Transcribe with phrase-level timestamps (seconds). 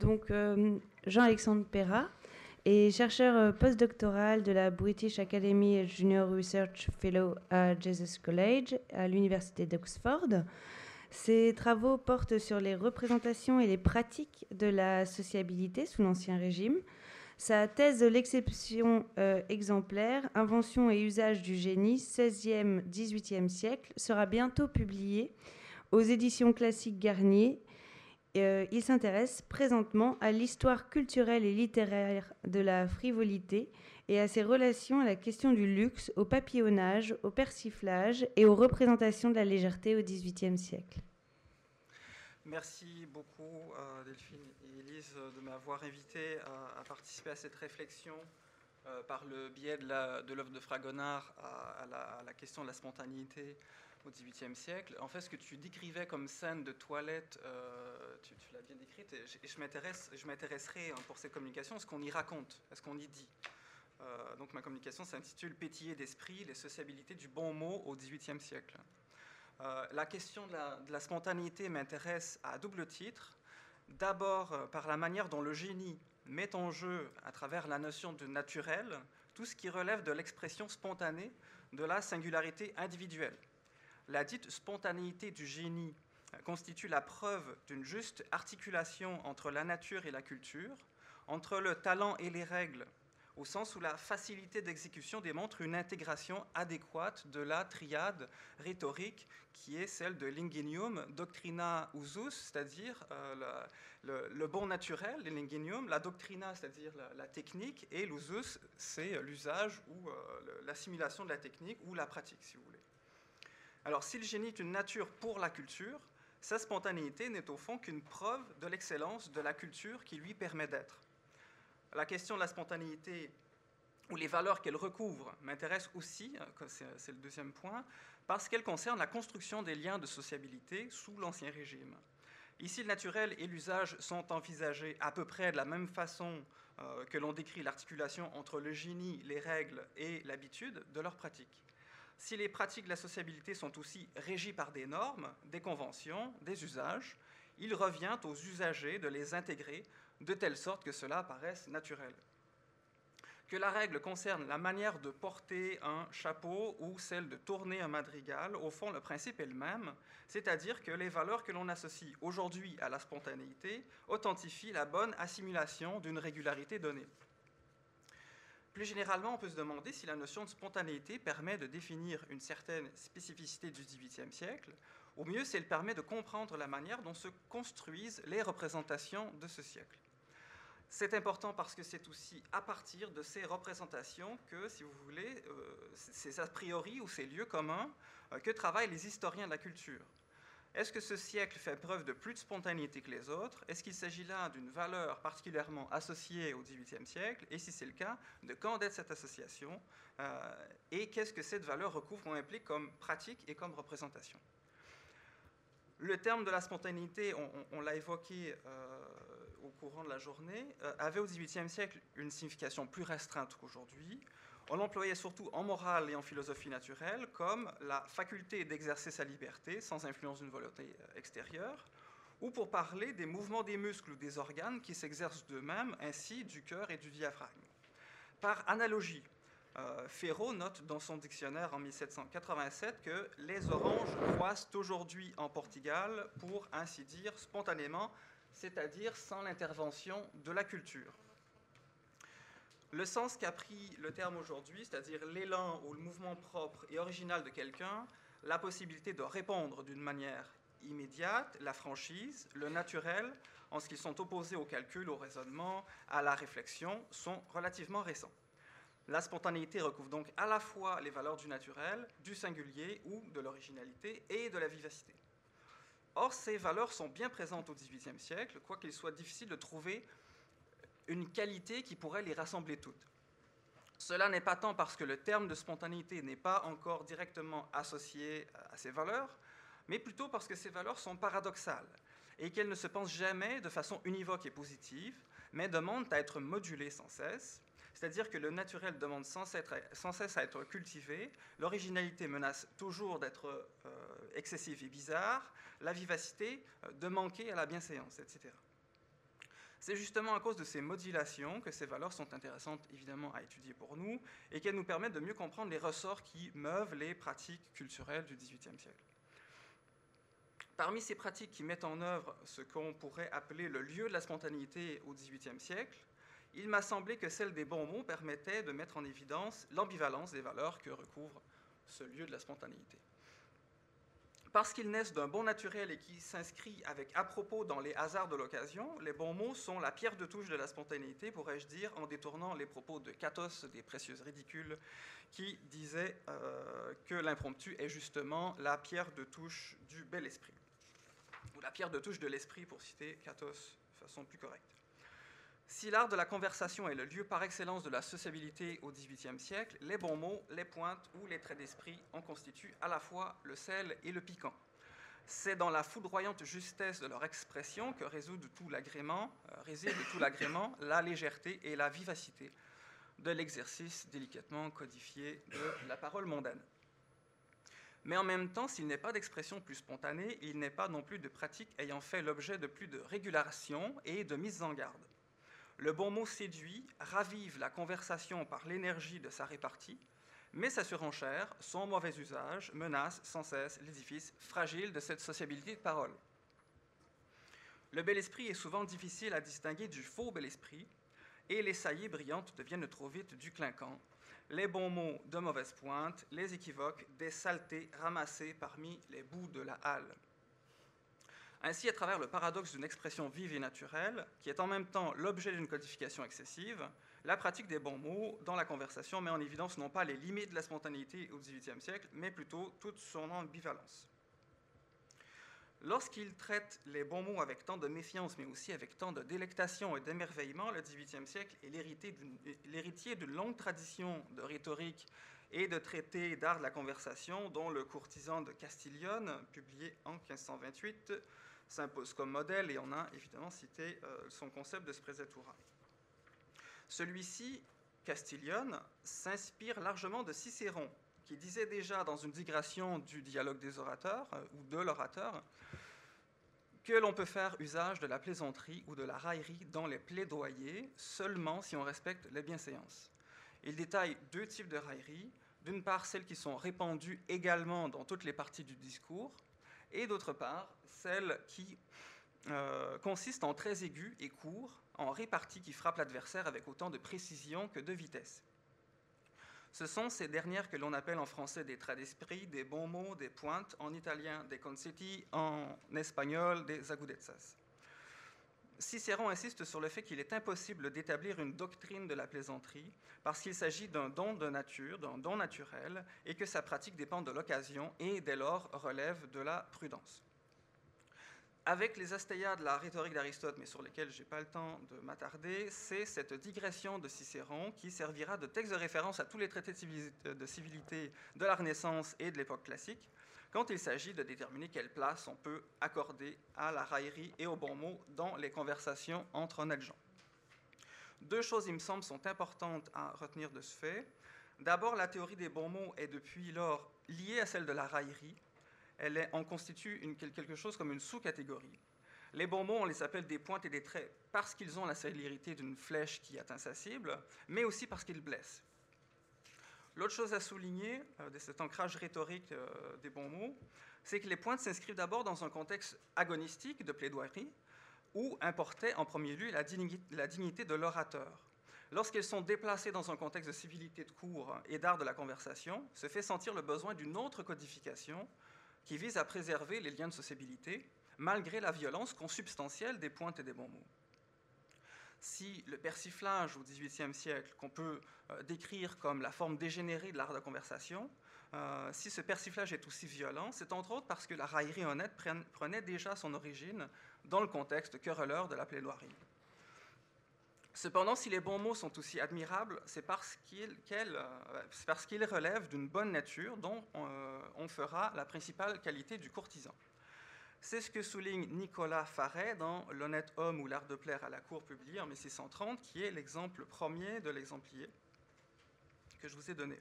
[0.00, 2.08] Donc, euh, Jean-Alexandre Perra
[2.64, 9.08] est chercheur euh, postdoctoral de la British Academy Junior Research Fellow à Jesus College à
[9.08, 10.44] l'Université d'Oxford.
[11.10, 16.76] Ses travaux portent sur les représentations et les pratiques de la sociabilité sous l'Ancien Régime.
[17.36, 24.24] Sa thèse de l'exception euh, exemplaire, Invention et usage du génie, 16e, 18e siècle, sera
[24.24, 25.32] bientôt publiée
[25.92, 27.60] aux éditions classiques Garnier
[28.36, 33.70] euh, il s'intéresse présentement à l'histoire culturelle et littéraire de la frivolité
[34.08, 38.54] et à ses relations à la question du luxe, au papillonnage, au persiflage et aux
[38.54, 41.00] représentations de la légèreté au XVIIIe siècle.
[42.44, 46.38] Merci beaucoup euh, Delphine et Elise de m'avoir invité
[46.78, 48.14] à, participer à cette réflexion
[48.86, 53.56] euh, par le biais de l'œuvre de, Fragonard à, la, question de la spontanéité
[54.06, 54.96] au XVIIIe siècle.
[55.00, 59.12] En fait, ce que tu décrivais comme scène de toilette, euh, tu, l'as bien décrite,
[59.12, 62.98] et je, m'intéresserai hein, pour ces communications à ce qu'on y raconte, à ce qu'on
[62.98, 63.28] y dit.
[64.00, 68.78] Euh, donc ma communication s'intitule Pétiller d'esprit, les sociabilités du bon mot au XVIIIe siècle.
[69.60, 73.36] Euh, la question de la spontanéité m'intéresse à double titre.
[73.88, 78.26] D'abord par la manière dont le génie met en jeu, à travers la notion de
[78.26, 78.86] naturel,
[79.34, 81.32] tout ce qui relève de l'expression spontanée
[81.72, 83.36] de la singularité individuelle.
[84.10, 85.94] La dite spontanéité du génie
[86.42, 90.76] constitue la preuve d'une juste articulation entre la nature et la culture,
[91.28, 92.86] entre le talent et les règles,
[93.36, 99.76] au sens où la facilité d'exécution démontre une intégration adéquate de la triade rhétorique qui
[99.76, 103.66] est celle de l'ingenium, doctrina usus, c'est-à-dire euh,
[104.02, 110.12] le, bon naturel, l'ingenium, la doctrina, c'est-à-dire la, technique, et l'usus, c'est l'usage ou euh,
[110.64, 112.69] l'assimilation de la technique ou la pratique, si vous voulez.
[113.84, 116.00] Alors si le génie est une nature pour la culture,
[116.40, 120.66] sa spontanéité n'est au fond qu'une preuve de l'excellence de la culture qui lui permet
[120.66, 121.00] d'être.
[121.94, 123.30] La question de la spontanéité
[124.10, 126.36] ou les valeurs qu'elle recouvre m'intéresse aussi,
[126.96, 127.84] c'est le deuxième point,
[128.26, 131.96] parce qu'elle concerne la construction des liens de sociabilité sous l'Ancien Régime.
[132.58, 136.44] Ici, le naturel et l'usage sont envisagés à peu près de la même façon
[136.80, 141.69] euh, que l'on décrit l'articulation entre le génie, les règles et l'habitude de leur pratique
[142.20, 146.62] si les pratiques de la sociabilité sont aussi régies par des normes, des conventions, des
[146.62, 147.16] usages,
[147.58, 149.82] il revient aux usagers de les intégrer
[150.20, 152.12] de telle sorte que cela paraisse naturel.
[153.48, 157.88] Que la règle concerne la manière de porter un chapeau ou celle de tourner un
[157.88, 159.92] madrigal, au fond, le principe est le même,
[160.28, 166.00] c'est-à-dire que les valeurs que l'on associe aujourd'hui à la spontanéité authentifient la bonne assimilation
[166.00, 167.06] d'une régularité donnée.
[168.72, 172.40] Plus généralement, on peut se demander si la notion de spontanéité permet de définir une
[172.40, 174.72] certaine spécificité du XVIIIe siècle.
[175.16, 179.48] Au mieux, si elle permet de comprendre la manière dont se construisent les représentations de
[179.48, 179.98] ce siècle.
[180.88, 185.44] C'est important parce que c'est aussi à partir de ces représentations que, si vous voulez,
[185.48, 187.92] euh, ces a priori ou ces lieux communs,
[188.32, 190.04] euh, que travaillent les historiens de la culture.
[190.74, 193.64] Est-ce que ce siècle fait preuve de plus de spontanéité que les autres?
[193.66, 197.44] Est-ce qu'il s'agit là d'une valeur particulièrement associée au XVIIIe siècle?
[197.50, 199.80] Et si c'est le cas, de quand date cette association?
[200.20, 204.38] Euh, Et qu'est-ce que cette valeur recouvre ou implique comme pratique et comme représentation?
[205.98, 207.34] Le terme de la spontanéité,
[207.72, 209.04] on, l'a évoqué euh,
[209.62, 214.20] au courant de la journée, euh, avait au XVIIIe siècle une signification plus restreinte qu'aujourd'hui.
[214.72, 219.80] On l'employait surtout en morale et en philosophie naturelle comme la faculté d'exercer sa liberté
[219.80, 221.90] sans influence d'une volonté euh, extérieure,
[222.40, 226.62] ou pour parler des mouvements des muscles ou des organes qui s'exercent d'eux-mêmes, ainsi du
[226.62, 227.50] cœur et du diaphragme.
[228.40, 229.24] Par analogie,
[229.76, 236.28] euh, Ferraud note dans son dictionnaire en 1787 que les oranges croissent aujourd'hui en Portugal,
[236.38, 238.12] pour ainsi dire, spontanément,
[238.52, 241.12] c'est-à-dire sans l'intervention de la culture.
[242.92, 247.44] Le sens qu'a pris le terme aujourd'hui, c'est-à-dire l'élan ou le mouvement propre et original
[247.44, 248.06] de quelqu'un,
[248.42, 250.44] la possibilité de répondre d'une manière
[250.82, 253.32] immédiate, la franchise, le naturel,
[253.70, 258.32] en ce qu'ils sont opposés au calcul, au raisonnement, à la réflexion, sont relativement récents.
[259.06, 263.40] La spontanéité recouvre donc à la fois les valeurs du naturel, du singulier ou de
[263.40, 265.14] l'originalité et de la vivacité.
[266.16, 270.04] Or, ces valeurs sont bien présentes au XVIIIe siècle, quoiqu'il soit difficile de trouver
[271.10, 273.10] une qualité qui pourrait les rassembler toutes.
[273.98, 278.46] Cela n'est pas tant parce que le terme de spontanéité n'est pas encore directement associé
[278.70, 279.28] à ces valeurs,
[279.88, 281.88] mais plutôt parce que ces valeurs sont paradoxales
[282.38, 285.20] et qu'elles ne se pensent jamais de façon univoque et positive,
[285.52, 287.60] mais demandent à être modulées sans cesse,
[287.92, 294.30] c'est-à-dire que le naturel demande sans cesse à être cultivé, l'originalité menace toujours d'être euh,
[294.36, 298.54] excessive et bizarre, la vivacité euh, de manquer à la bienséance, etc.
[299.80, 303.72] C'est justement à cause de ces modulations que ces valeurs sont intéressantes évidemment à étudier
[303.72, 304.20] pour nous
[304.52, 308.36] et qu'elles nous permettent de mieux comprendre les ressorts qui meuvent les pratiques culturelles du
[308.36, 309.02] XVIIIe siècle.
[310.76, 314.20] Parmi ces pratiques qui mettent en œuvre ce qu'on pourrait appeler le lieu de la
[314.20, 315.98] spontanéité au XVIIIe siècle,
[316.52, 320.42] il m'a semblé que celle des bons mots permettait de mettre en évidence l'ambivalence des
[320.42, 321.42] valeurs que recouvre
[321.86, 322.98] ce lieu de la spontanéité.
[324.52, 328.28] Parce qu'ils naissent d'un bon naturel et qui s'inscrit avec à propos dans les hasards
[328.28, 331.92] de l'occasion, les bons mots sont la pierre de touche de la spontanéité, pourrais-je dire,
[331.96, 334.76] en détournant les propos de Catos des Précieuses Ridicules,
[335.30, 340.54] qui disait euh, que l'impromptu est justement la pierre de touche du bel esprit,
[341.56, 344.79] ou la pierre de touche de l'esprit, pour citer Catos de façon plus correcte.
[345.72, 349.38] Si l'art de la conversation est le lieu par excellence de la sociabilité au XVIIIe
[349.38, 353.36] siècle, les bons mots, les pointes ou les traits d'esprit en constituent à la fois
[353.44, 354.52] le sel et le piquant.
[355.26, 360.18] C'est dans la foudroyante justesse de leur expression que réside tout l'agrément, euh, réside tout
[360.18, 362.50] l'agrément, la légèreté et la vivacité
[363.20, 366.60] de l'exercice délicatement codifié de la parole mondaine.
[368.02, 371.20] Mais en même temps, s'il n'est pas d'expression plus spontanée, il n'est pas non plus
[371.20, 375.00] de pratique ayant fait l'objet de plus de régulation et de mise en garde.
[375.80, 379.98] Le bon mot séduit, ravive la conversation par l'énergie de sa répartie,
[380.52, 385.80] mais sa surenchère, son mauvais usage, menace sans cesse l'édifice fragile de cette sociabilité de
[385.80, 386.12] parole.
[387.92, 390.86] Le bel esprit est souvent difficile à distinguer du faux bel esprit,
[391.48, 393.98] et les saillies brillantes deviennent trop vite du clinquant,
[394.50, 399.62] les bons mots de mauvaise pointe, les équivoques, des saletés ramassées parmi les bouts de
[399.62, 400.14] la halle.
[401.62, 405.12] Ainsi, à travers le paradoxe d'une expression vive et naturelle, qui est en même temps
[405.16, 406.88] l'objet d'une codification excessive,
[407.24, 410.50] la pratique des bons mots dans la conversation met en évidence non pas les limites
[410.50, 414.08] de la spontanéité au XVIIIe siècle, mais plutôt toute son ambivalence.
[415.82, 419.96] Lorsqu'il traite les bons mots avec tant de méfiance, mais aussi avec tant de délectation
[419.96, 421.70] et d'émerveillement, le XVIIIe siècle est
[422.66, 425.06] l'héritier d'une longue tradition de rhétorique
[425.52, 431.12] et de traités d'art de la conversation, dont le courtisan de Castiglione, publié en 1528,
[431.70, 435.54] s'impose comme modèle et on a évidemment cité euh, son concept de sprezzatura.
[436.88, 437.62] Celui-ci,
[438.04, 440.90] Castiglione, s'inspire largement de Cicéron,
[441.24, 445.44] qui disait déjà dans une digression du dialogue des orateurs, euh, ou de l'orateur,
[446.82, 450.90] que l'on peut faire usage de la plaisanterie ou de la raillerie dans les plaidoyers
[450.96, 453.12] seulement si on respecte les bienséances.
[453.62, 455.30] Il détaille deux types de raillerie.
[455.62, 459.30] D'une part, celles qui sont répandues également dans toutes les parties du discours,
[459.92, 461.78] et d'autre part, celle qui
[462.48, 466.98] euh, consiste en traits aigus et courts, en réparties qui frappent l'adversaire avec autant de
[466.98, 468.42] précision que de vitesse.
[469.72, 473.14] Ce sont ces dernières que l'on appelle en français des traits d'esprit, des bons mots,
[473.14, 475.64] des pointes, en italien des concetti, en
[475.94, 477.56] espagnol des agudezas.
[478.80, 482.90] Cicéron insiste sur le fait qu'il est impossible d'établir une doctrine de la plaisanterie
[483.22, 487.20] parce qu'il s'agit d'un don de nature, d'un don naturel, et que sa pratique dépend
[487.20, 490.24] de l'occasion et dès lors relève de la prudence.
[491.66, 494.80] Avec les astéias de la rhétorique d'Aristote, mais sur lesquelles je n'ai pas le temps
[494.90, 499.36] de m'attarder, c'est cette digression de Cicéron qui servira de texte de référence à tous
[499.36, 499.74] les traités
[500.24, 503.10] de civilité de la Renaissance et de l'époque classique,
[503.50, 507.56] quand il s'agit de déterminer quelle place on peut accorder à la raillerie et au
[507.56, 509.96] bon mot dans les conversations entre honnêtes gens.
[511.20, 514.06] Deux choses, il me semble, sont importantes à retenir de ce fait.
[514.60, 518.36] D'abord, la théorie des bons mots est depuis lors liée à celle de la raillerie.
[518.98, 521.78] Elle en constitue quelque chose comme une sous-catégorie.
[522.34, 524.94] Les bons mots, on les appelle des pointes et des traits parce qu'ils ont la
[524.94, 528.62] célérité d'une flèche qui atteint sa cible, mais aussi parce qu'ils blessent.
[529.96, 533.58] L'autre chose à souligner euh, de cet ancrage rhétorique euh, des bons mots,
[534.04, 537.52] c'est que les pointes s'inscrivent d'abord dans un contexte agonistique de plaidoirie,
[538.14, 541.38] où importait en premier lieu la dignité, de l'orateur.
[541.92, 545.86] Lorsqu'elles sont déplacées dans un contexte de civilité de cours et d'art de la conversation,
[545.94, 548.28] se fait sentir le besoin d'une autre codification
[548.84, 553.44] qui vise à préserver les liens de sociabilité, malgré la violence consubstantielle des pointes et
[553.44, 553.86] des bons mots
[555.20, 558.00] si le persiflage au XVIIIe siècle, qu'on peut
[558.30, 561.10] euh, décrire comme la forme dégénérée de l'art de conversation,
[561.52, 565.12] euh, si ce persiflage est aussi violent, c'est entre autres parce que la raillerie honnête
[565.52, 566.88] prenait déjà son origine
[567.24, 569.14] dans le contexte querelleur de la plaidoirie.
[570.72, 576.12] Cependant, si les bons mots sont aussi admirables, c'est parce qu'ils euh, relèvent d'une bonne
[576.12, 579.74] nature dont on fera la principale qualité du courtisan.
[580.60, 584.40] C'est ce que souligne Nicolas Farret dans L'honnête homme ou l'art de plaire à la
[584.40, 587.88] cour, publié en 1630, qui est l'exemple premier de l'exemplier
[589.20, 589.78] que je vous ai donné.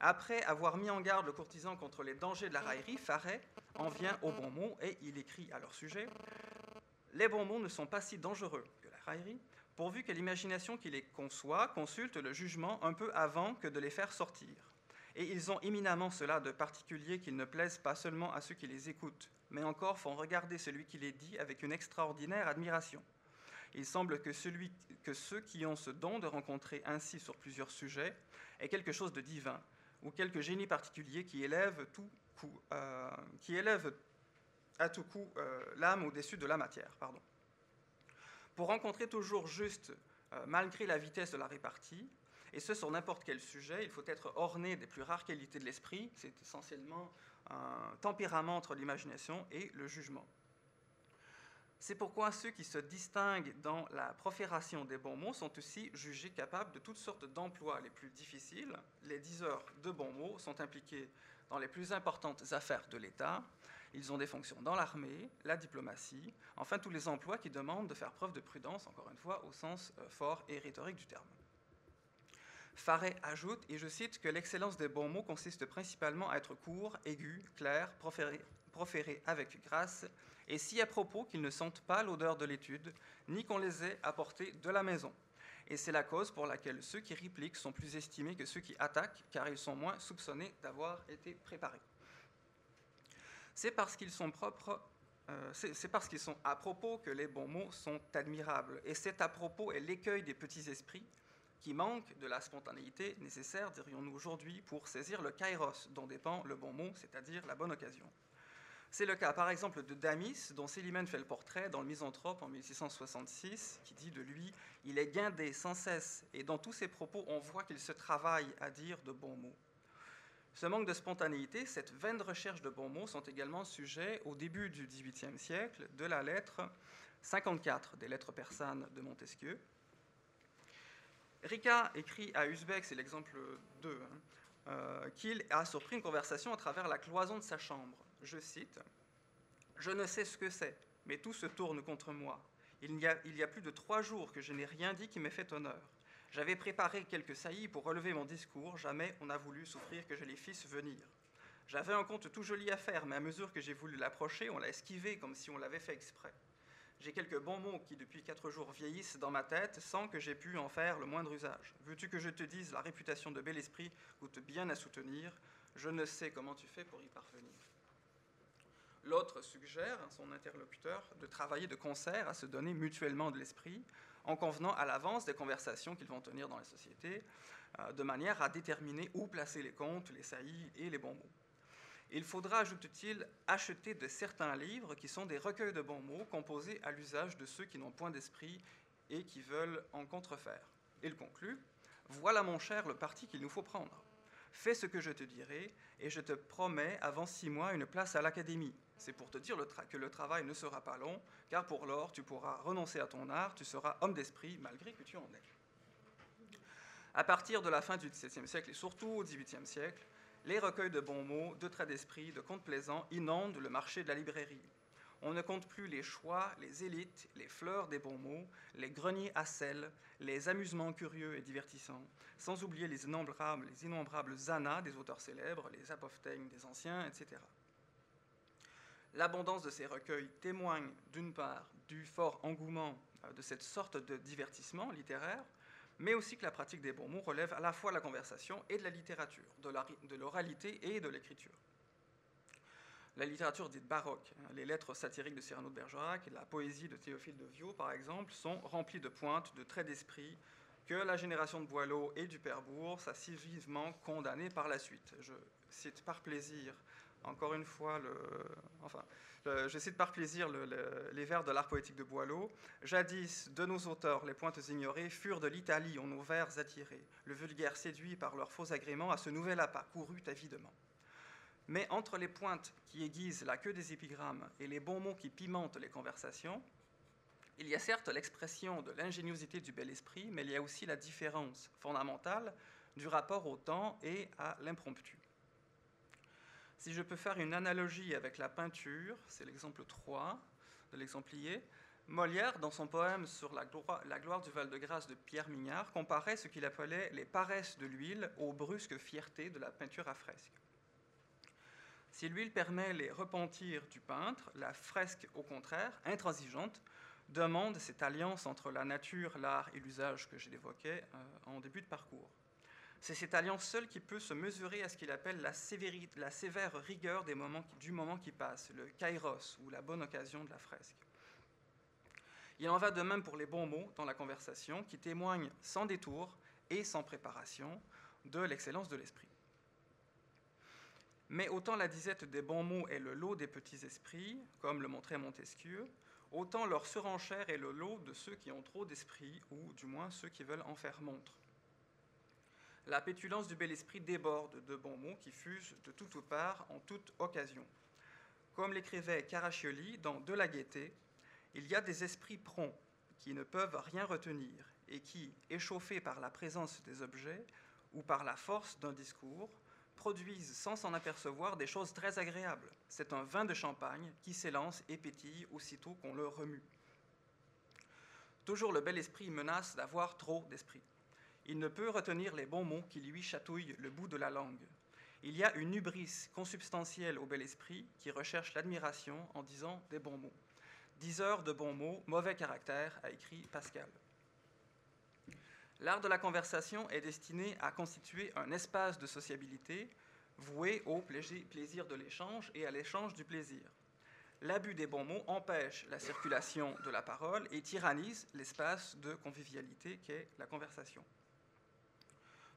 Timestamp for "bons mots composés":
185.82-186.80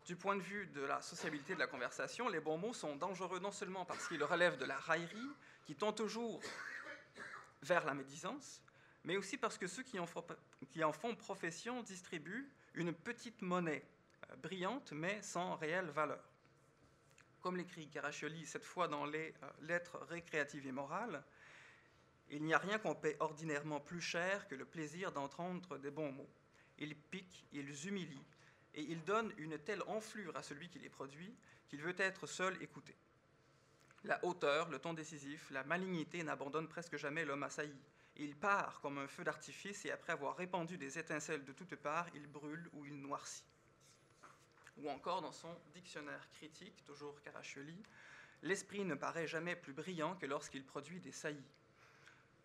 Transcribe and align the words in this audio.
Du 0.05 0.15
point 0.15 0.35
de 0.35 0.41
vue 0.41 0.65
de 0.67 0.81
la 0.81 1.01
sociabilité 1.01 1.53
de 1.53 1.59
la 1.59 1.67
conversation, 1.67 2.27
les 2.27 2.39
bons 2.39 2.57
mots 2.57 2.73
sont 2.73 2.95
dangereux 2.95 3.39
non 3.39 3.51
seulement 3.51 3.85
parce 3.85 4.07
qu'ils 4.07 4.23
relèvent 4.23 4.57
de 4.57 4.65
la 4.65 4.77
raillerie, 4.77 5.29
qui 5.65 5.75
tend 5.75 5.93
toujours 5.93 6.41
vers 7.61 7.85
la 7.85 7.93
médisance, 7.93 8.61
mais 9.03 9.15
aussi 9.15 9.37
parce 9.37 9.57
que 9.57 9.67
ceux 9.67 9.83
qui 9.83 9.99
en 9.99 10.91
font 10.93 11.15
profession 11.15 11.83
distribuent 11.83 12.49
une 12.73 12.93
petite 12.93 13.41
monnaie, 13.41 13.85
euh, 14.31 14.35
brillante 14.37 14.91
mais 14.91 15.21
sans 15.21 15.55
réelle 15.55 15.89
valeur. 15.89 16.23
Comme 17.41 17.57
l'écrit 17.57 17.87
Caraccioli 17.89 18.45
cette 18.45 18.65
fois 18.65 18.87
dans 18.87 19.05
les 19.05 19.33
euh, 19.43 19.49
Lettres 19.61 19.97
récréatives 20.09 20.65
et 20.65 20.71
morales, 20.71 21.23
il 22.29 22.43
n'y 22.43 22.53
a 22.53 22.57
rien 22.57 22.79
qu'on 22.79 22.95
paie 22.95 23.17
ordinairement 23.19 23.81
plus 23.81 24.01
cher 24.01 24.47
que 24.47 24.55
le 24.55 24.65
plaisir 24.65 25.11
d'entendre 25.11 25.77
des 25.77 25.91
bons 25.91 26.11
mots. 26.11 26.29
Ils 26.79 26.95
piquent, 26.95 27.45
ils 27.51 27.87
humilient, 27.87 28.25
et 28.73 28.81
ils 28.81 29.03
donnent 29.03 29.33
une 29.37 29.57
telle 29.57 29.83
enflure 29.87 30.35
à 30.35 30.43
celui 30.43 30.69
qui 30.69 30.79
les 30.79 30.89
produit 30.89 31.35
qu'il 31.67 31.81
veut 31.81 31.95
être 31.97 32.27
seul 32.27 32.61
écouté. 32.61 32.95
La 34.03 34.23
hauteur, 34.25 34.69
le 34.69 34.79
ton 34.79 34.93
décisif, 34.93 35.49
la 35.51 35.63
malignité 35.63 36.23
n'abandonnent 36.23 36.67
presque 36.67 36.97
jamais 36.97 37.23
l'homme 37.23 37.43
assailli. 37.43 37.79
Il 38.17 38.35
part 38.35 38.81
comme 38.81 38.97
un 38.97 39.07
feu 39.07 39.23
d'artifice 39.23 39.85
et 39.85 39.91
après 39.91 40.13
avoir 40.13 40.35
répandu 40.35 40.77
des 40.77 40.97
étincelles 40.97 41.45
de 41.45 41.53
toutes 41.53 41.75
parts, 41.75 42.07
il 42.15 42.27
brûle 42.27 42.67
ou 42.73 42.85
il 42.85 42.99
noircit. 42.99 43.43
Ou 44.77 44.89
encore 44.89 45.21
dans 45.21 45.31
son 45.31 45.55
dictionnaire 45.73 46.27
critique, 46.31 46.83
toujours 46.83 47.21
Caraccioli, 47.21 47.77
l'esprit 48.41 48.83
ne 48.83 48.95
paraît 48.95 49.27
jamais 49.27 49.55
plus 49.55 49.73
brillant 49.73 50.15
que 50.15 50.25
lorsqu'il 50.25 50.65
produit 50.65 50.99
des 50.99 51.11
saillies. 51.11 51.51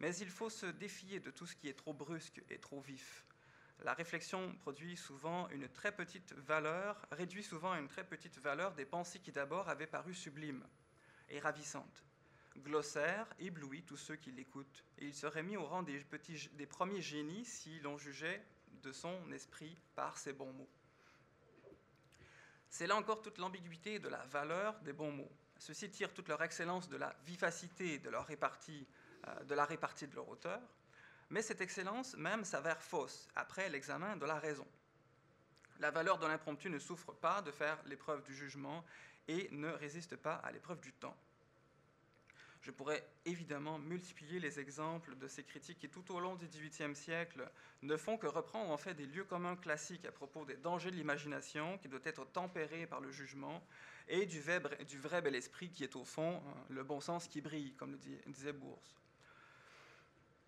Mais 0.00 0.14
il 0.16 0.28
faut 0.28 0.50
se 0.50 0.66
défier 0.66 1.20
de 1.20 1.30
tout 1.30 1.46
ce 1.46 1.56
qui 1.56 1.68
est 1.68 1.78
trop 1.78 1.94
brusque 1.94 2.42
et 2.50 2.58
trop 2.58 2.80
vif. 2.80 3.24
La 3.84 3.94
réflexion 3.94 4.54
produit 4.56 4.96
souvent 4.96 5.48
une 5.50 5.68
très 5.68 5.92
petite 5.92 6.32
valeur, 6.34 7.00
réduit 7.12 7.44
souvent 7.44 7.72
à 7.72 7.78
une 7.78 7.88
très 7.88 8.04
petite 8.04 8.38
valeur 8.38 8.74
des 8.74 8.86
pensées 8.86 9.20
qui 9.20 9.32
d'abord 9.32 9.68
avaient 9.68 9.86
paru 9.86 10.14
sublimes 10.14 10.66
et 11.28 11.38
ravissantes 11.38 12.06
glossaire 12.60 13.26
éblouit 13.38 13.82
tous 13.82 13.96
ceux 13.96 14.16
qui 14.16 14.32
l'écoutent, 14.32 14.84
et 14.98 15.06
il 15.06 15.14
serait 15.14 15.42
mis 15.42 15.56
au 15.56 15.64
rang 15.64 15.82
des, 15.82 16.04
premiers 16.66 17.02
génies 17.02 17.44
si 17.44 17.80
l'on 17.80 17.98
jugeait 17.98 18.42
de 18.82 18.92
son 18.92 19.30
esprit 19.32 19.76
par 19.94 20.16
ses 20.18 20.32
bons 20.32 20.52
mots. 20.52 20.68
C'est 22.68 22.86
là 22.86 22.96
encore 22.96 23.22
toute 23.22 23.38
l'ambiguïté 23.38 23.98
de 23.98 24.08
la 24.08 24.24
valeur 24.26 24.78
des 24.80 24.92
bons 24.92 25.12
mots. 25.12 25.30
Ceux-ci 25.58 25.90
tirent 25.90 26.12
toute 26.12 26.28
leur 26.28 26.42
excellence 26.42 26.88
de 26.88 26.96
la 26.96 27.16
vivacité 27.24 27.98
de, 27.98 28.08
euh, 28.08 29.44
de 29.44 29.54
la 29.54 29.64
répartie 29.64 30.06
de 30.06 30.14
leur 30.14 30.28
auteur, 30.28 30.60
mais 31.30 31.42
cette 31.42 31.60
excellence 31.60 32.16
même 32.16 32.44
s'avère 32.44 32.82
fausse 32.82 33.28
après 33.34 33.68
l'examen 33.68 34.16
de 34.16 34.26
la 34.26 34.38
raison. 34.38 34.66
La 35.80 35.90
valeur 35.90 36.18
de 36.18 36.26
l'impromptu 36.26 36.70
ne 36.70 36.78
souffre 36.78 37.12
pas 37.12 37.42
de 37.42 37.50
faire 37.50 37.78
l'épreuve 37.86 38.22
du 38.22 38.34
jugement 38.34 38.84
et 39.28 39.48
ne 39.52 39.68
résiste 39.68 40.16
pas 40.16 40.36
à 40.36 40.52
l'épreuve 40.52 40.80
du 40.80 40.92
temps. 40.92 41.16
Je 42.62 42.72
pourrais 42.72 43.06
évidemment 43.24 43.78
multiplier 43.78 44.40
les 44.40 44.58
exemples 44.58 45.16
de 45.16 45.28
ces 45.28 45.44
critiques 45.44 45.78
qui, 45.78 45.88
tout 45.88 46.12
au 46.12 46.18
long 46.18 46.34
du 46.34 46.48
XVIIIe 46.48 46.96
siècle, 46.96 47.48
ne 47.82 47.96
font 47.96 48.18
que 48.18 48.26
reprendre 48.26 48.72
en 48.72 48.76
fait 48.76 48.94
des 48.94 49.06
lieux 49.06 49.22
communs 49.22 49.54
classiques 49.54 50.04
à 50.04 50.10
propos 50.10 50.44
des 50.44 50.56
dangers 50.56 50.90
de 50.90 50.96
l'imagination 50.96 51.78
qui 51.78 51.88
doit 51.88 52.00
être 52.02 52.24
tempéré 52.24 52.88
par 52.88 53.00
le 53.00 53.12
jugement 53.12 53.62
et 54.08 54.26
du 54.26 54.40
vrai, 54.40 54.60
du 54.84 54.98
vrai 54.98 55.22
bel 55.22 55.36
esprit 55.36 55.70
qui 55.70 55.84
est 55.84 55.94
au 55.94 56.04
fond 56.04 56.42
hein, 56.44 56.64
le 56.68 56.82
bon 56.82 57.00
sens 57.00 57.28
qui 57.28 57.40
brille, 57.40 57.72
comme 57.74 57.92
le 57.92 58.32
disait 58.32 58.52
Bourse. 58.52 58.96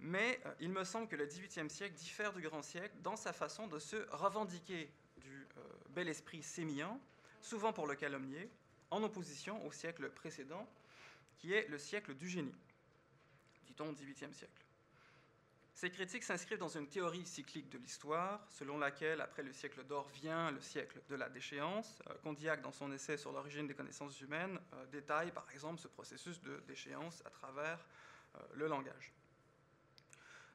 Mais 0.00 0.40
euh, 0.46 0.54
il 0.60 0.70
me 0.70 0.84
semble 0.84 1.08
que 1.08 1.16
le 1.16 1.26
XVIIIe 1.26 1.70
siècle 1.70 1.94
diffère 1.94 2.32
du 2.32 2.40
grand 2.42 2.62
siècle 2.62 2.94
dans 3.02 3.16
sa 3.16 3.32
façon 3.32 3.66
de 3.66 3.78
se 3.78 3.96
revendiquer 4.10 4.90
du 5.18 5.46
euh, 5.56 5.60
bel 5.90 6.08
esprit 6.08 6.42
sémillant, 6.42 7.00
souvent 7.40 7.72
pour 7.72 7.86
le 7.86 7.94
calomnier, 7.94 8.48
en 8.90 9.02
opposition 9.02 9.64
au 9.66 9.72
siècle 9.72 10.08
précédent, 10.10 10.68
qui 11.36 11.52
est 11.52 11.68
le 11.68 11.78
siècle 11.78 12.14
du 12.14 12.28
génie, 12.28 12.54
dit-on 13.66 13.88
au 13.88 13.92
XVIIIe 13.92 14.32
siècle. 14.32 14.64
Ces 15.78 15.90
critiques 15.90 16.24
s'inscrivent 16.24 16.58
dans 16.58 16.76
une 16.76 16.88
théorie 16.88 17.24
cyclique 17.24 17.70
de 17.70 17.78
l'histoire, 17.78 18.44
selon 18.48 18.78
laquelle, 18.78 19.20
après 19.20 19.44
le 19.44 19.52
siècle 19.52 19.84
d'or, 19.84 20.08
vient 20.08 20.50
le 20.50 20.60
siècle 20.60 21.00
de 21.08 21.14
la 21.14 21.28
déchéance. 21.28 22.02
Euh, 22.10 22.14
Condillac, 22.24 22.62
dans 22.62 22.72
son 22.72 22.90
essai 22.90 23.16
sur 23.16 23.30
l'origine 23.30 23.68
des 23.68 23.74
connaissances 23.74 24.20
humaines, 24.20 24.58
euh, 24.72 24.86
détaille 24.86 25.30
par 25.30 25.48
exemple 25.52 25.80
ce 25.80 25.86
processus 25.86 26.42
de 26.42 26.60
déchéance 26.66 27.22
à 27.24 27.30
travers 27.30 27.78
euh, 28.34 28.40
le 28.54 28.66
langage. 28.66 29.12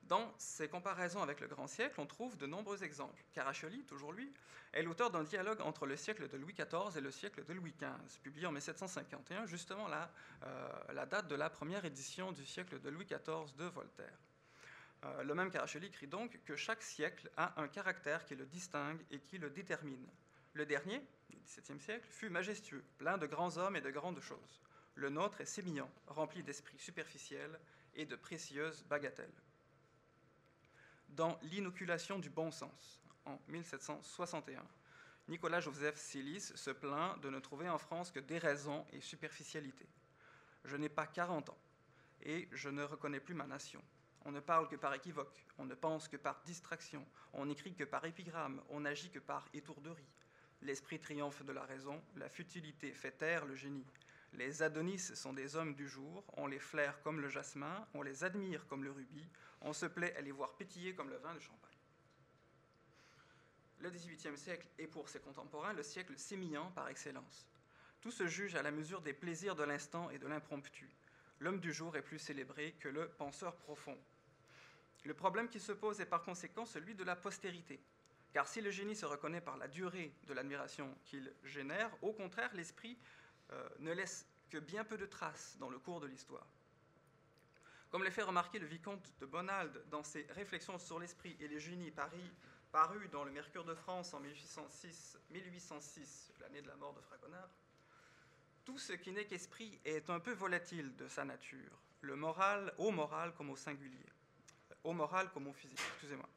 Dans 0.08 0.34
ces 0.38 0.68
comparaisons 0.68 1.22
avec 1.22 1.40
le 1.40 1.48
grand 1.48 1.68
siècle, 1.68 1.96
on 2.00 2.06
trouve 2.06 2.38
de 2.38 2.46
nombreux 2.46 2.84
exemples. 2.84 3.24
Caraccioli, 3.32 3.84
toujours 3.86 4.12
lui, 4.12 4.34
est 4.74 4.84
l'auteur 4.84 5.10
d'un 5.12 5.24
dialogue 5.24 5.62
entre 5.62 5.86
le 5.86 5.96
siècle 5.96 6.28
de 6.28 6.36
Louis 6.36 6.54
XIV 6.54 6.98
et 6.98 7.02
le 7.02 7.12
siècle 7.12 7.46
de 7.46 7.54
Louis 7.54 7.74
XV, 7.80 8.20
publié 8.22 8.46
en 8.46 8.52
1751, 8.52 9.46
justement 9.46 9.88
la, 9.88 10.12
euh, 10.44 10.70
la 10.94 11.06
date 11.06 11.28
de 11.28 11.36
la 11.36 11.50
première 11.50 11.86
édition 11.86 12.34
du 12.34 12.46
siècle 12.46 12.82
de 12.82 12.90
Louis 12.90 13.06
XIV 13.06 13.56
de 13.56 13.66
Voltaire. 13.66 14.18
Euh, 15.06 15.24
le 15.24 15.36
même 15.36 15.52
Caraccioli 15.52 15.88
écrit 15.88 16.08
donc 16.08 16.38
que 16.44 16.56
chaque 16.56 16.82
siècle 16.82 17.30
a 17.38 17.62
un 17.62 17.70
caractère 17.70 18.26
qui 18.26 18.36
le 18.36 18.46
distingue 18.46 19.00
et 19.10 19.20
qui 19.20 19.38
le 19.38 19.50
détermine. 19.50 20.08
Le 20.54 20.66
dernier, 20.66 21.02
le 21.32 21.40
XVIIe 21.46 21.80
siècle, 21.80 22.08
fut 22.10 22.30
majestueux, 22.30 22.84
plein 22.98 23.18
de 23.18 23.26
grands 23.26 23.58
hommes 23.58 23.78
et 23.78 23.82
de 23.82 23.90
grandes 23.90 24.22
choses. 24.22 24.62
Le 24.96 25.10
nôtre 25.10 25.40
est 25.40 25.46
sémillant, 25.46 25.90
rempli 26.08 26.44
d'esprit 26.44 26.78
superficiel 26.78 27.58
et 27.96 28.06
de 28.06 28.16
précieuses 28.16 28.84
bagatelles 28.84 29.32
dans 31.16 31.40
L'inoculation 31.44 32.20
du 32.20 32.30
bon 32.30 32.52
sens, 32.52 33.02
en 33.26 33.40
1761. 33.48 34.64
Nicolas 35.28 35.62
Joseph 35.62 35.98
Silis 35.98 36.52
se 36.56 36.72
plaint 36.72 37.20
de 37.22 37.30
ne 37.30 37.40
trouver 37.40 37.70
en 37.70 37.78
France 37.78 38.12
que 38.12 38.20
déraison 38.20 38.86
et 38.92 39.00
superficialité. 39.00 39.88
Je 40.66 40.76
n'ai 40.76 40.90
pas 40.90 41.08
40 41.08 41.50
ans 41.50 41.58
et 42.24 42.50
je 42.52 42.70
ne 42.70 42.84
reconnais 42.84 43.20
plus 43.20 43.36
ma 43.36 43.48
nation. 43.48 43.82
On 44.26 44.32
ne 44.32 44.40
parle 44.40 44.68
que 44.68 44.76
par 44.76 44.94
équivoque, 44.94 45.46
on 45.58 45.66
ne 45.66 45.76
pense 45.76 46.08
que 46.08 46.18
par 46.18 46.42
distraction, 46.46 47.06
on 47.34 47.46
n'écrit 47.46 47.74
que 47.74 47.84
par 47.84 48.04
épigramme, 48.06 48.62
on 48.70 48.82
n'agit 48.82 49.10
que 49.10 49.20
par 49.20 49.48
étourderie. 49.54 50.10
L'esprit 50.62 51.00
triomphe 51.00 51.44
de 51.44 51.52
la 51.52 51.64
raison, 51.64 52.02
la 52.16 52.30
futilité 52.30 52.94
fait 52.94 53.12
taire 53.12 53.46
le 53.46 53.56
génie. 53.56 53.86
Les 54.34 54.64
Adonis 54.64 55.00
sont 55.16 55.34
des 55.34 55.56
hommes 55.56 55.76
du 55.76 55.88
jour, 55.88 56.24
on 56.38 56.48
les 56.48 56.60
flaire 56.60 57.02
comme 57.04 57.20
le 57.20 57.30
jasmin, 57.30 57.88
on 57.94 58.02
les 58.02 58.24
admire 58.24 58.66
comme 58.68 58.84
le 58.84 58.92
rubis, 58.92 59.30
on 59.62 59.74
se 59.74 59.86
plaît 59.86 60.16
à 60.16 60.22
les 60.22 60.32
voir 60.32 60.54
pétiller 60.56 60.96
comme 60.96 61.10
le 61.10 61.18
vin 61.18 61.34
de 61.36 61.40
champagne. 61.40 61.70
Le 63.80 63.92
XVIIIe 63.92 64.38
siècle 64.38 64.68
est 64.80 64.88
pour 64.88 65.08
ses 65.08 65.20
contemporains 65.20 65.74
le 65.74 65.84
siècle 65.84 66.18
sémillant 66.18 66.72
par 66.72 66.88
excellence. 66.88 67.48
Tout 68.02 68.12
se 68.12 68.28
juge 68.28 68.56
à 68.56 68.64
la 68.64 68.72
mesure 68.72 69.02
des 69.02 69.14
plaisirs 69.14 69.56
de 69.56 69.64
l'instant 69.64 70.10
et 70.10 70.18
de 70.18 70.28
l'impromptu. 70.28 70.90
L'homme 71.40 71.60
du 71.60 71.72
jour 71.72 71.96
est 71.96 72.02
plus 72.02 72.20
célébré 72.20 72.76
que 72.80 72.90
le 72.90 73.10
penseur 73.10 73.56
profond. 73.58 73.98
Le 75.06 75.14
problème 75.14 75.50
qui 75.50 75.60
se 75.60 75.74
pose 75.74 76.00
est 76.00 76.06
par 76.06 76.24
conséquent 76.24 76.66
celui 76.66 76.96
de 76.96 77.04
la 77.04 77.16
postérité. 77.16 77.80
Car 78.32 78.48
si 78.48 78.62
le 78.62 78.72
génie 78.72 78.96
se 78.96 79.06
reconnaît 79.06 79.42
par 79.42 79.58
la 79.58 79.68
durée 79.68 80.14
de 80.28 80.34
l'admiration 80.34 80.96
qu'il 81.06 81.32
génère, 81.44 81.92
au 82.02 82.14
contraire, 82.14 82.52
l'esprit 82.54 82.98
euh, 83.54 83.70
ne 83.80 83.92
laisse 83.92 84.28
que 84.50 84.58
bien 84.58 84.84
peu 84.84 84.98
de 84.98 85.06
traces 85.06 85.58
dans 85.60 85.70
le 85.70 85.80
cours 85.80 86.00
de 86.00 86.08
l'histoire. 86.08 86.48
Comme 87.90 88.04
l'a 88.04 88.12
fait 88.12 88.24
remarquer 88.24 88.60
le 88.60 88.66
vicomte 88.66 89.14
de 89.20 89.26
Bonald 89.26 89.84
dans 89.90 90.04
ses 90.04 90.26
Réflexions 90.32 90.80
sur 90.80 91.00
l'esprit 91.00 91.38
et 91.40 91.48
les 91.48 91.60
génies 91.60 91.92
Paris, 91.92 92.32
paru 92.72 93.08
dans 93.10 93.24
le 93.24 93.32
Mercure 93.32 93.66
de 93.66 93.76
France 93.76 94.14
en 94.16 94.20
1806, 94.20 95.20
1806 95.30 96.34
l'année 96.42 96.62
de 96.62 96.68
la 96.68 96.76
mort 96.76 96.94
de 96.94 97.02
Fragonard, 97.02 97.50
tout 98.66 98.80
ce 98.80 98.94
qui 98.94 99.12
n'est 99.12 99.26
qu'esprit 99.26 99.80
est 99.86 100.10
un 100.10 100.20
peu 100.20 100.34
volatile 100.34 100.96
de 100.96 101.08
sa 101.08 101.24
nature, 101.24 101.80
le 102.02 102.16
moral, 102.16 102.74
au 102.80 102.92
moral 102.92 103.34
comme 103.36 103.52
au 103.52 103.56
singulier, 103.56 104.06
au 104.84 104.94
moral 104.94 105.30
comme 105.32 105.48
au 105.48 105.54
physique, 105.54 105.80
excusez-moi. 105.94 106.28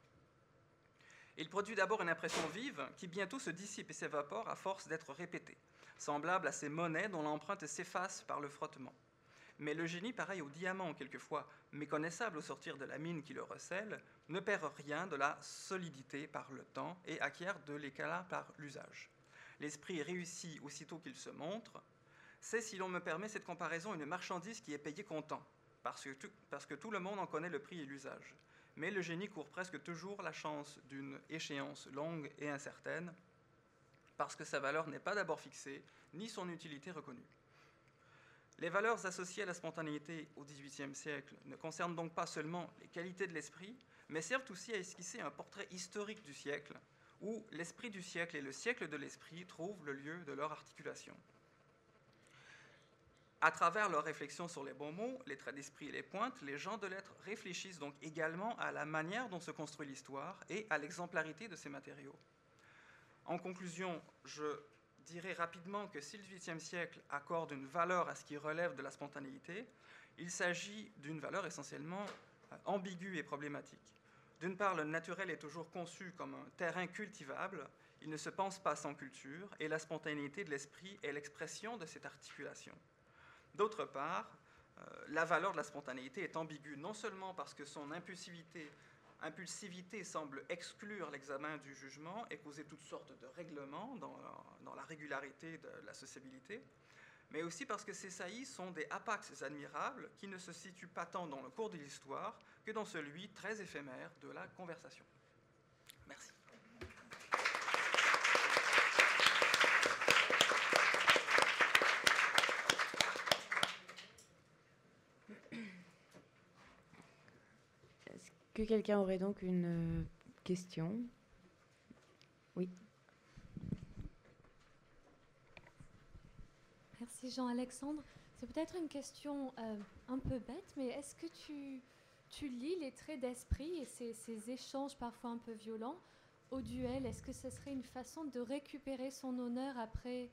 Il 1.37 1.49
produit 1.49 1.75
d'abord 1.75 2.01
une 2.01 2.09
impression 2.09 2.47
vive 2.49 2.87
qui 2.97 3.07
bientôt 3.07 3.39
se 3.39 3.49
dissipe 3.49 3.89
et 3.89 3.93
s'évapore 3.93 4.47
à 4.49 4.55
force 4.55 4.87
d'être 4.87 5.13
répétée, 5.13 5.57
semblable 5.97 6.47
à 6.47 6.51
ces 6.51 6.69
monnaies 6.69 7.09
dont 7.09 7.21
l'empreinte 7.21 7.65
s'efface 7.65 8.21
par 8.23 8.39
le 8.39 8.49
frottement. 8.49 8.93
Mais 9.59 9.73
le 9.73 9.87
génie, 9.87 10.13
pareil 10.13 10.41
au 10.41 10.49
diamant 10.49 10.93
quelquefois 10.93 11.47
méconnaissable 11.71 12.37
au 12.37 12.41
sortir 12.41 12.77
de 12.77 12.85
la 12.85 12.97
mine 12.97 13.23
qui 13.23 13.33
le 13.33 13.43
recèle, 13.43 14.01
ne 14.29 14.39
perd 14.39 14.71
rien 14.77 15.07
de 15.07 15.15
la 15.15 15.37
solidité 15.41 16.27
par 16.27 16.51
le 16.51 16.63
temps 16.63 16.97
et 17.05 17.19
acquiert 17.21 17.59
de 17.61 17.73
l'éclat 17.73 18.25
par 18.29 18.53
l'usage. 18.57 19.09
L'esprit 19.59 20.03
réussit 20.03 20.61
aussitôt 20.61 20.99
qu'il 20.99 21.15
se 21.15 21.31
montre, 21.31 21.81
c'est, 22.39 22.61
si 22.61 22.77
l'on 22.77 22.87
me 22.87 22.99
permet 22.99 23.29
cette 23.29 23.45
comparaison, 23.45 23.95
une 23.95 24.05
marchandise 24.05 24.61
qui 24.61 24.73
est 24.73 24.77
payée 24.77 25.03
comptant, 25.03 25.43
parce 25.81 26.07
parce 26.49 26.65
que 26.65 26.75
tout 26.75 26.91
le 26.91 26.99
monde 26.99 27.19
en 27.19 27.25
connaît 27.25 27.49
le 27.49 27.59
prix 27.59 27.81
et 27.81 27.85
l'usage. 27.85 28.35
Mais 28.75 28.91
le 28.91 29.01
génie 29.01 29.27
court 29.27 29.49
presque 29.49 29.81
toujours 29.81 30.21
la 30.21 30.31
chance 30.31 30.79
d'une 30.85 31.19
échéance 31.29 31.87
longue 31.87 32.31
et 32.37 32.49
incertaine, 32.49 33.11
parce 34.17 34.35
que 34.35 34.43
sa 34.43 34.59
valeur 34.59 34.87
n'est 34.87 34.99
pas 34.99 35.15
d'abord 35.15 35.39
fixée, 35.39 35.83
ni 36.13 36.27
son 36.27 36.49
utilité 36.49 36.91
reconnue. 36.91 37.25
Les 38.59 38.69
valeurs 38.69 39.05
associées 39.05 39.43
à 39.43 39.45
la 39.45 39.53
spontanéité 39.53 40.27
au 40.35 40.43
XVIIIe 40.43 40.95
siècle 40.95 41.35
ne 41.45 41.55
concernent 41.55 41.95
donc 41.95 42.13
pas 42.13 42.25
seulement 42.25 42.73
les 42.81 42.87
qualités 42.87 43.27
de 43.27 43.33
l'esprit, 43.33 43.77
mais 44.09 44.21
servent 44.21 44.49
aussi 44.49 44.73
à 44.73 44.77
esquisser 44.77 45.21
un 45.21 45.29
portrait 45.29 45.67
historique 45.69 46.23
du 46.23 46.33
siècle, 46.33 46.73
où 47.21 47.45
l'esprit 47.51 47.91
du 47.91 48.01
siècle 48.01 48.35
et 48.35 48.41
le 48.41 48.51
siècle 48.51 48.87
de 48.87 48.97
l'esprit 48.97 49.45
trouvent 49.45 49.85
le 49.85 49.93
lieu 49.93 50.23
de 50.25 50.33
leur 50.33 50.51
articulation. 50.51 51.15
À 53.39 53.51
travers 53.51 53.89
leurs 53.89 54.03
réflexions 54.03 54.47
sur 54.47 54.63
les 54.63 54.73
bons 54.73 54.91
mots, 54.91 55.21
les 55.27 55.37
traits 55.37 55.53
d'esprit 55.53 55.89
et 55.89 55.91
les 55.91 56.01
pointes, 56.01 56.41
les 56.41 56.57
gens 56.57 56.77
de 56.77 56.87
lettres 56.87 57.15
réfléchissent 57.25 57.77
donc 57.77 57.93
également 58.01 58.57
à 58.57 58.71
la 58.71 58.85
manière 58.85 59.29
dont 59.29 59.39
se 59.39 59.51
construit 59.51 59.85
l'histoire 59.85 60.43
et 60.49 60.65
à 60.71 60.79
l'exemplarité 60.79 61.47
de 61.47 61.55
ces 61.55 61.69
matériaux. 61.69 62.15
En 63.27 63.37
conclusion, 63.37 64.01
je 64.23 64.45
dirais 65.05 65.33
rapidement 65.33 65.87
que 65.87 65.99
si 65.99 66.17
le 66.17 66.23
XVIIIe 66.23 66.61
siècle 66.61 67.01
accorde 67.09 67.51
une 67.51 67.65
valeur 67.65 68.07
à 68.07 68.15
ce 68.15 68.23
qui 68.23 68.37
relève 68.37 68.75
de 68.75 68.81
la 68.81 68.89
spontanéité, 68.89 69.65
il 70.17 70.31
s'agit 70.31 70.91
d'une 70.97 71.19
valeur 71.19 71.45
essentiellement 71.45 72.05
euh, 72.51 72.55
ambiguë 72.65 73.17
et 73.17 73.23
problématique. 73.23 73.93
D'une 74.39 74.55
part, 74.55 74.75
le 74.75 74.85
naturel 74.85 75.29
est 75.29 75.37
toujours 75.37 75.69
conçu 75.71 76.13
comme 76.17 76.35
un 76.35 76.49
terrain 76.55 76.87
cultivable, 76.87 77.67
il 78.01 78.09
ne 78.09 78.17
se 78.17 78.29
pense 78.29 78.59
pas 78.59 78.75
sans 78.75 78.93
culture, 78.93 79.49
et 79.59 79.67
la 79.67 79.79
spontanéité 79.79 80.43
de 80.43 80.49
l'esprit 80.49 80.97
est 81.03 81.11
l'expression 81.11 81.77
de 81.77 81.85
cette 81.85 82.05
articulation. 82.05 82.73
D'autre 83.55 83.85
part, 83.85 84.37
euh, 84.77 84.83
la 85.09 85.25
valeur 85.25 85.51
de 85.51 85.57
la 85.57 85.63
spontanéité 85.63 86.21
est 86.23 86.37
ambiguë 86.37 86.77
non 86.77 86.93
seulement 86.93 87.33
parce 87.33 87.53
que 87.53 87.65
son 87.65 87.91
impulsivité, 87.91 88.71
impulsivité 89.21 90.03
semble 90.03 90.43
exclure 90.49 91.09
l'examen 91.11 91.57
du 91.57 91.73
jugement 91.73 92.25
et 92.29 92.37
causer 92.37 92.65
toutes 92.65 92.83
sortes 92.83 93.11
de 93.19 93.27
règlements 93.35 93.95
dans, 93.95 94.75
la 94.75 94.83
régularité 94.83 95.57
de 95.57 95.69
la 95.85 95.93
sociabilité, 95.93 96.61
mais 97.31 97.41
aussi 97.41 97.65
parce 97.65 97.83
que 97.83 97.93
ces 97.93 98.09
saillies 98.09 98.45
sont 98.45 98.71
des 98.71 98.87
apax 98.89 99.41
admirables 99.41 100.09
qui 100.17 100.27
ne 100.27 100.37
se 100.37 100.53
situent 100.53 100.87
pas 100.87 101.05
tant 101.05 101.27
dans 101.27 101.41
le 101.41 101.49
cours 101.49 101.69
de 101.69 101.77
l'histoire 101.77 102.39
que 102.65 102.71
dans 102.71 102.85
celui 102.85 103.29
très 103.29 103.59
éphémère 103.59 104.11
de 104.21 104.29
la 104.29 104.47
conversation. 104.47 105.05
Merci. 106.07 106.36
Que 118.57 118.63
quelqu'un 118.63 118.99
aurait 118.99 119.19
donc 119.19 119.43
une 119.43 119.65
euh, 119.65 120.03
question? 120.43 120.99
Oui. 122.55 122.67
Merci 126.99 127.29
Jean-Alexandre. 127.29 128.03
C'est 128.35 128.51
peut-être 128.51 128.75
une 128.75 128.87
question 128.87 129.53
euh, 129.59 129.75
un 130.07 130.17
peu 130.17 130.39
bête, 130.39 130.73
mais 130.75 130.87
est-ce 130.87 131.13
que 131.13 131.27
tu, 131.27 132.49
lis 132.49 132.75
les 132.79 132.91
traits 132.91 133.19
d'esprit 133.19 133.77
et 133.77 133.85
ces, 133.85 134.13
ces, 134.13 134.49
échanges 134.49 134.97
parfois 134.97 135.29
un 135.29 135.37
peu 135.37 135.51
violents 135.51 135.99
au 136.49 136.59
duel? 136.59 137.05
Est-ce 137.05 137.21
que 137.21 137.33
ce 137.33 137.51
serait 137.51 137.73
une 137.73 137.83
façon 137.83 138.23
de 138.23 138.39
récupérer 138.39 139.11
son 139.11 139.37
honneur 139.37 139.77
après 139.77 140.31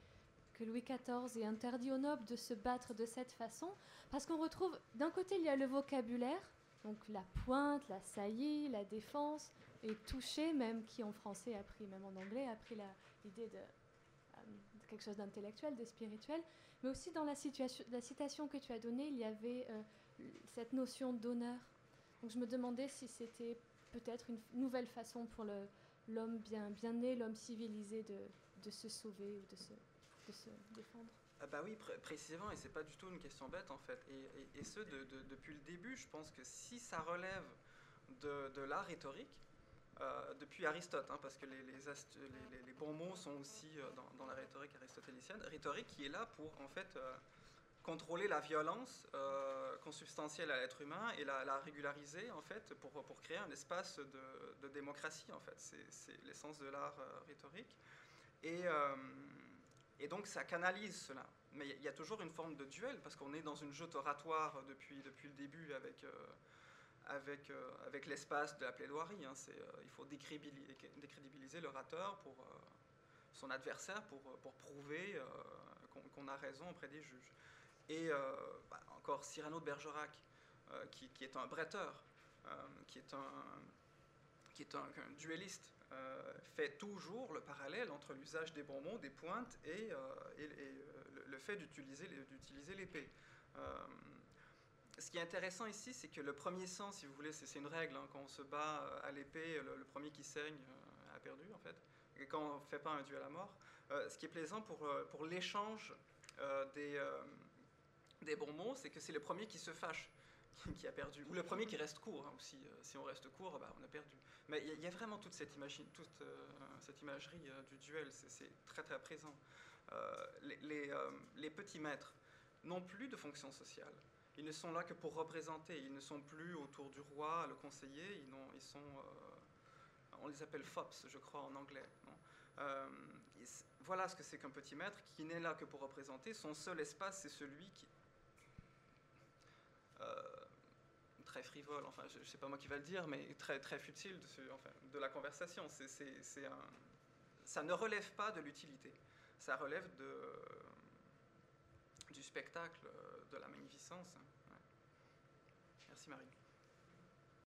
que 0.54 0.64
Louis 0.64 0.82
XIV 0.82 1.42
ait 1.42 1.44
interdit 1.44 1.92
aux 1.92 1.98
nobles 1.98 2.24
de 2.24 2.36
se 2.36 2.54
battre 2.54 2.94
de 2.94 3.04
cette 3.04 3.32
façon? 3.32 3.68
Parce 4.10 4.24
qu'on 4.24 4.38
retrouve, 4.38 4.78
d'un 4.94 5.10
côté, 5.10 5.36
il 5.36 5.44
y 5.44 5.50
a 5.50 5.56
le 5.56 5.66
vocabulaire, 5.66 6.53
donc 6.84 6.98
la 7.08 7.24
pointe, 7.44 7.82
la 7.88 8.00
saillie, 8.00 8.68
la 8.68 8.84
défense, 8.84 9.50
et 9.82 9.94
toucher, 10.06 10.52
même 10.52 10.84
qui 10.84 11.02
en 11.02 11.12
français 11.12 11.54
a 11.54 11.62
pris, 11.62 11.86
même 11.86 12.04
en 12.04 12.14
anglais, 12.20 12.46
a 12.46 12.56
pris 12.56 12.76
l'idée 13.24 13.48
de, 13.48 13.56
euh, 13.56 14.40
de, 14.46 14.86
quelque 14.86 15.02
chose 15.02 15.16
d'intellectuel, 15.16 15.74
de 15.74 15.84
spirituel. 15.84 16.40
Mais 16.82 16.90
aussi 16.90 17.10
dans 17.12 17.24
la, 17.24 17.34
situation, 17.34 17.84
la 17.90 18.00
citation 18.00 18.46
que 18.46 18.58
tu 18.58 18.72
as 18.72 18.78
donnée, 18.78 19.08
il 19.08 19.16
y 19.16 19.24
avait 19.24 19.66
euh, 19.70 19.82
cette 20.54 20.72
notion 20.72 21.12
d'honneur. 21.12 21.58
Donc 22.20 22.30
je 22.30 22.38
me 22.38 22.46
demandais 22.46 22.88
si 22.88 23.08
c'était 23.08 23.58
peut-être 23.92 24.28
une 24.28 24.40
nouvelle 24.52 24.86
façon 24.86 25.26
pour 25.26 25.44
l'homme 26.08 26.38
bien, 26.38 26.92
né, 26.92 27.14
l'homme 27.16 27.34
civilisé, 27.34 28.02
de, 28.62 28.70
se 28.70 28.88
sauver 28.88 29.36
ou 29.36 29.44
de 29.50 30.32
se 30.32 30.50
défendre. 30.74 31.10
Ah 31.44 31.46
bah 31.46 31.60
oui, 31.62 31.76
pr 31.76 31.92
précisément, 32.00 32.50
et 32.50 32.56
c'est 32.56 32.72
pas 32.72 32.82
du 32.82 32.96
tout 32.96 33.10
une 33.10 33.18
question 33.18 33.48
bête 33.48 33.70
en 33.70 33.76
fait. 33.76 34.02
Et, 34.56 34.64
ce, 34.64 34.80
de, 34.80 35.04
de, 35.04 35.22
depuis 35.28 35.52
le 35.52 35.60
début, 35.60 35.94
je 35.94 36.08
pense 36.08 36.30
que 36.30 36.42
si 36.42 36.78
ça 36.78 37.00
relève 37.02 37.44
de, 38.22 38.50
de 38.54 38.62
la 38.62 38.80
rhétorique, 38.80 39.28
euh, 40.00 40.34
depuis 40.40 40.64
Aristote, 40.64 41.06
hein, 41.10 41.18
parce 41.20 41.36
que 41.36 41.44
les, 41.44 42.72
bons 42.72 42.94
mots 42.94 43.14
sont 43.14 43.38
aussi 43.38 43.68
euh, 43.78 43.90
dans, 44.18 44.26
la 44.26 44.32
rhétorique 44.32 44.74
aristotélicienne, 44.76 45.40
rhétorique 45.42 45.86
qui 45.86 46.06
est 46.06 46.08
là 46.08 46.26
pour 46.34 46.50
en 46.62 46.68
fait 46.68 46.88
euh, 46.96 47.14
contrôler 47.82 48.26
la 48.26 48.40
violence 48.40 49.06
consubstantielle 49.82 50.50
à 50.50 50.58
l'être 50.58 50.80
humain 50.80 51.12
et 51.18 51.24
la, 51.24 51.44
la, 51.44 51.58
régulariser 51.58 52.30
en 52.30 52.40
fait 52.40 52.72
pour, 52.80 52.90
pour 52.90 53.20
créer 53.20 53.36
un 53.36 53.50
espace 53.50 53.98
de, 53.98 54.56
de 54.62 54.68
démocratie 54.68 55.30
en 55.30 55.40
fait. 55.40 55.54
C'est 55.58 56.24
l'essence 56.24 56.58
de 56.58 56.66
l'art 56.68 56.96
rhétorique. 57.28 57.76
Et 58.42 58.62
et 60.00 60.08
donc 60.08 60.26
ça 60.26 60.44
canalise 60.44 60.96
cela. 60.96 61.26
Mais 61.52 61.68
il 61.68 61.82
y 61.82 61.88
a 61.88 61.92
toujours 61.92 62.20
une 62.20 62.30
forme 62.30 62.56
de 62.56 62.64
duel, 62.64 63.00
parce 63.02 63.14
qu'on 63.14 63.32
est 63.32 63.42
dans 63.42 63.54
une 63.54 63.72
joute 63.72 63.94
oratoire 63.94 64.62
depuis, 64.68 65.02
depuis 65.02 65.28
le 65.28 65.34
début 65.34 65.72
avec, 65.72 66.02
euh, 66.02 66.10
avec, 67.06 67.48
euh, 67.50 67.70
avec 67.86 68.06
l'espace 68.06 68.58
de 68.58 68.64
la 68.64 68.72
plaidoirie. 68.72 69.24
Hein. 69.24 69.34
Euh, 69.48 69.72
il 69.84 69.90
faut 69.90 70.04
décrédibiliser, 70.04 71.60
l'orateur 71.60 72.18
pour 72.18 72.34
son 73.32 73.50
adversaire 73.50 74.02
pour, 74.04 74.20
pour 74.40 74.52
prouver 74.54 75.20
qu'on 75.90 76.24
qu 76.24 76.28
a 76.28 76.36
raison 76.36 76.68
auprès 76.70 76.88
des 76.88 77.02
juges. 77.02 77.32
Et 77.88 78.08
bah, 78.70 78.80
encore 78.96 79.24
Cyrano 79.24 79.60
de 79.60 79.64
Bergerac, 79.64 80.10
qui, 80.90 81.08
qui, 81.10 81.24
est 81.24 81.36
un 81.36 81.46
bretteur, 81.46 82.02
qui 82.88 82.98
est 82.98 83.14
un, 83.14 83.30
qui 84.54 84.62
est 84.62 84.74
un, 84.74 84.88
duelliste 85.18 85.73
fait 86.54 86.76
toujours 86.78 87.32
le 87.34 87.40
parallèle 87.40 87.90
entre 87.90 88.14
l'usage 88.14 88.52
des 88.52 88.62
bons 88.62 88.80
mots, 88.80 88.98
des 88.98 89.10
pointes, 89.10 89.58
et, 89.64 89.92
euh, 89.92 89.98
et 90.38 90.48
le, 91.26 91.38
fait 91.38 91.56
d'utiliser 91.56 92.06
l'épée. 92.76 93.10
Euh, 93.56 93.86
ce 94.98 95.10
qui 95.10 95.18
est 95.18 95.22
intéressant 95.22 95.66
ici, 95.66 95.92
c'est 95.92 96.08
que 96.08 96.20
le 96.20 96.32
premier 96.32 96.66
sang, 96.66 96.92
si 96.92 97.06
vous 97.06 97.14
voulez, 97.14 97.32
c'est 97.32 97.58
une 97.58 97.66
règle. 97.66 97.96
Hein, 97.96 98.06
quand 98.12 98.20
on 98.20 98.28
se 98.28 98.42
bat 98.42 98.84
à 99.02 99.10
l'épée, 99.10 99.60
le, 99.60 99.84
premier 99.84 100.10
qui 100.10 100.22
saigne 100.22 100.56
a 101.14 101.18
perdu, 101.18 101.44
en 101.52 101.58
fait. 101.58 101.76
Quand 102.28 102.40
on 102.40 102.60
ne 102.60 102.64
fait 102.66 102.78
pas 102.78 102.90
un 102.90 103.02
duel 103.02 103.22
à 103.22 103.28
mort. 103.28 103.52
ce 103.90 104.16
qui 104.16 104.26
est 104.26 104.28
plaisant 104.28 104.62
pour, 104.62 104.88
pour 105.10 105.26
l'échange 105.26 105.92
des, 106.74 107.00
des 108.22 108.36
bons 108.36 108.74
c'est 108.76 108.90
que 108.90 109.00
c'est 109.00 109.12
le 109.12 109.20
premier 109.20 109.46
qui 109.46 109.58
se 109.58 109.72
fâche 109.72 110.08
qui 110.78 110.86
a 110.86 110.92
perdu, 110.92 111.24
ou 111.28 111.32
le 111.32 111.42
premier 111.42 111.66
qui 111.66 111.76
reste 111.76 111.98
court, 111.98 112.26
hein. 112.26 112.34
Euh, 112.54 112.78
si 112.82 112.96
on 112.96 113.04
reste 113.04 113.28
court, 113.30 113.58
bah, 113.58 113.74
on 113.80 113.84
a 113.84 113.88
perdu. 113.88 114.16
Mais 114.48 114.62
il 114.66 114.80
y, 114.80 114.86
a 114.86 114.90
vraiment 114.90 115.18
toute 115.18 115.32
cette, 115.32 115.54
toute, 115.92 116.20
euh, 116.20 116.46
cette 116.80 117.00
imagerie 117.00 117.48
euh, 117.48 117.62
du 117.62 117.78
duel, 117.78 118.06
c'est 118.12 118.50
très 118.66 118.82
très 118.82 118.98
présent. 118.98 119.34
Les, 120.42 121.50
petits 121.50 121.78
maîtres 121.78 122.14
n'ont 122.64 122.82
plus 122.82 123.08
de 123.08 123.16
fonction 123.16 123.50
sociale. 123.50 123.92
Ils 124.36 124.44
ne 124.44 124.52
sont 124.52 124.72
là 124.72 124.82
que 124.82 124.92
pour 124.92 125.14
représenter. 125.14 125.78
Ils 125.78 125.94
ne 125.94 126.00
sont 126.00 126.20
plus 126.20 126.54
autour 126.56 126.90
du 126.90 127.00
roi, 127.00 127.46
le 127.48 127.54
conseiller. 127.54 128.24
Ils 128.54 128.60
sont, 128.60 129.02
on 130.20 130.28
les 130.28 130.42
appelle 130.42 130.64
fops, 130.64 131.06
je 131.08 131.18
crois, 131.18 131.42
en 131.42 131.54
anglais. 131.54 131.86
voilà 133.80 134.08
ce 134.08 134.16
que 134.16 134.22
c'est 134.22 134.38
qu'un 134.38 134.50
petit 134.50 134.74
maître 134.74 135.00
qui 135.12 135.24
n'est 135.24 135.40
là 135.40 135.54
que 135.54 135.64
pour 135.64 135.80
représenter. 135.80 136.34
Son 136.34 136.54
seul 136.54 136.80
espace, 136.80 137.22
c'est 137.22 137.30
celui 137.30 137.70
qui, 137.70 137.86
très 141.34 141.42
frivole, 141.42 141.84
enfin 141.86 142.04
je 142.06 142.30
sais 142.30 142.38
pas 142.38 142.46
moi 142.46 142.56
qui 142.58 142.68
va 142.68 142.76
le 142.76 142.84
dire, 142.84 143.08
mais 143.08 143.34
très, 143.34 143.58
très 143.58 143.80
futile 143.80 144.16
de, 144.22 144.52
enfin, 144.52 144.70
de 144.92 144.98
la 145.00 145.08
conversation. 145.08 145.64
C'est, 145.68 146.46
un, 146.46 146.70
ça 147.44 147.64
ne 147.64 147.72
relève 147.72 148.08
pas 148.12 148.30
de 148.30 148.40
l'utilité, 148.40 148.92
ça 149.36 149.56
relève 149.56 149.84
de, 149.96 150.12
du 152.12 152.22
spectacle, 152.22 152.88
de 153.32 153.36
la 153.36 153.48
magnificence. 153.48 154.06
Merci 155.88 156.08
Marie. 156.08 156.43